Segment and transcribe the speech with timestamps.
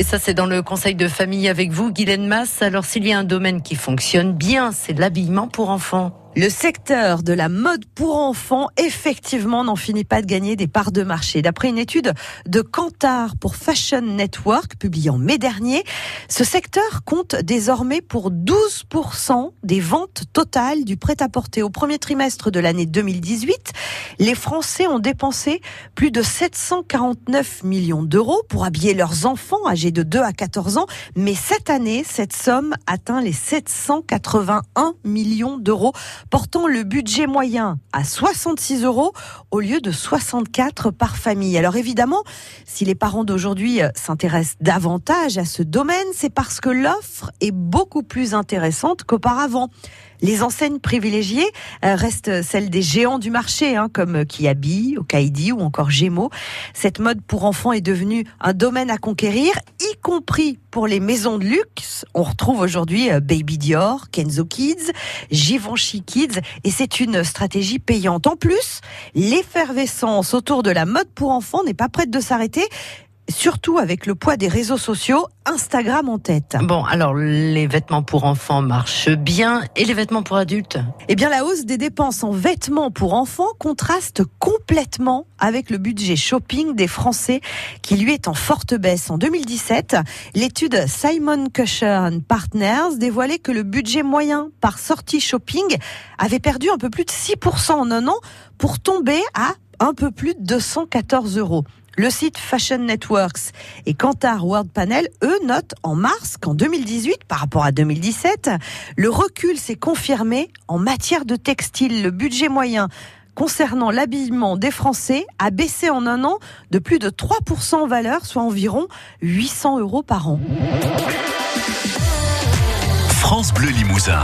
[0.00, 2.62] Et ça, c'est dans le conseil de famille avec vous, Guylaine Masse.
[2.62, 6.12] Alors, s'il y a un domaine qui fonctionne bien, c'est l'habillement pour enfants.
[6.38, 10.92] Le secteur de la mode pour enfants, effectivement, n'en finit pas de gagner des parts
[10.92, 11.42] de marché.
[11.42, 12.12] D'après une étude
[12.46, 15.82] de Kantar pour Fashion Network, publiée en mai dernier,
[16.28, 21.64] ce secteur compte désormais pour 12% des ventes totales du prêt-à-porter.
[21.64, 23.72] Au premier trimestre de l'année 2018,
[24.20, 25.60] les Français ont dépensé
[25.96, 30.86] plus de 749 millions d'euros pour habiller leurs enfants âgés de 2 à 14 ans.
[31.16, 35.94] Mais cette année, cette somme atteint les 781 millions d'euros
[36.30, 39.12] portant le budget moyen à 66 euros
[39.50, 41.56] au lieu de 64 par famille.
[41.58, 42.22] Alors évidemment,
[42.64, 47.52] si les parents d'aujourd'hui euh, s'intéressent davantage à ce domaine, c'est parce que l'offre est
[47.52, 49.68] beaucoup plus intéressante qu'auparavant.
[50.20, 51.46] Les enseignes privilégiées
[51.84, 56.30] euh, restent celles des géants du marché, hein, comme Kiabi, Okaidi ou encore Gémeaux.
[56.74, 59.52] Cette mode pour enfants est devenue un domaine à conquérir,
[60.08, 62.06] compris pour les maisons de luxe.
[62.14, 64.90] On retrouve aujourd'hui euh, Baby Dior, Kenzo Kids,
[65.30, 68.26] Givenchy Kids, et c'est une stratégie payante.
[68.26, 68.80] En plus,
[69.14, 72.66] l'effervescence autour de la mode pour enfants n'est pas prête de s'arrêter
[73.28, 76.56] surtout avec le poids des réseaux sociaux, Instagram en tête.
[76.62, 80.78] Bon, alors les vêtements pour enfants marchent bien et les vêtements pour adultes?
[81.08, 86.16] Eh bien, la hausse des dépenses en vêtements pour enfants contraste complètement avec le budget
[86.16, 87.40] shopping des Français
[87.82, 89.10] qui lui est en forte baisse.
[89.10, 89.96] En 2017,
[90.34, 95.76] l'étude Simon Cusher Partners dévoilait que le budget moyen par sortie shopping
[96.18, 98.16] avait perdu un peu plus de 6% en un an
[98.58, 101.64] pour tomber à un peu plus de 214 euros.
[101.98, 103.50] Le site Fashion Networks
[103.84, 108.50] et Kantar World Panel, eux, notent en mars qu'en 2018, par rapport à 2017,
[108.96, 112.04] le recul s'est confirmé en matière de textile.
[112.04, 112.86] Le budget moyen
[113.34, 116.38] concernant l'habillement des Français a baissé en un an
[116.70, 118.86] de plus de 3% en valeur, soit environ
[119.22, 120.38] 800 euros par an.
[123.08, 124.22] France Bleu Limousin.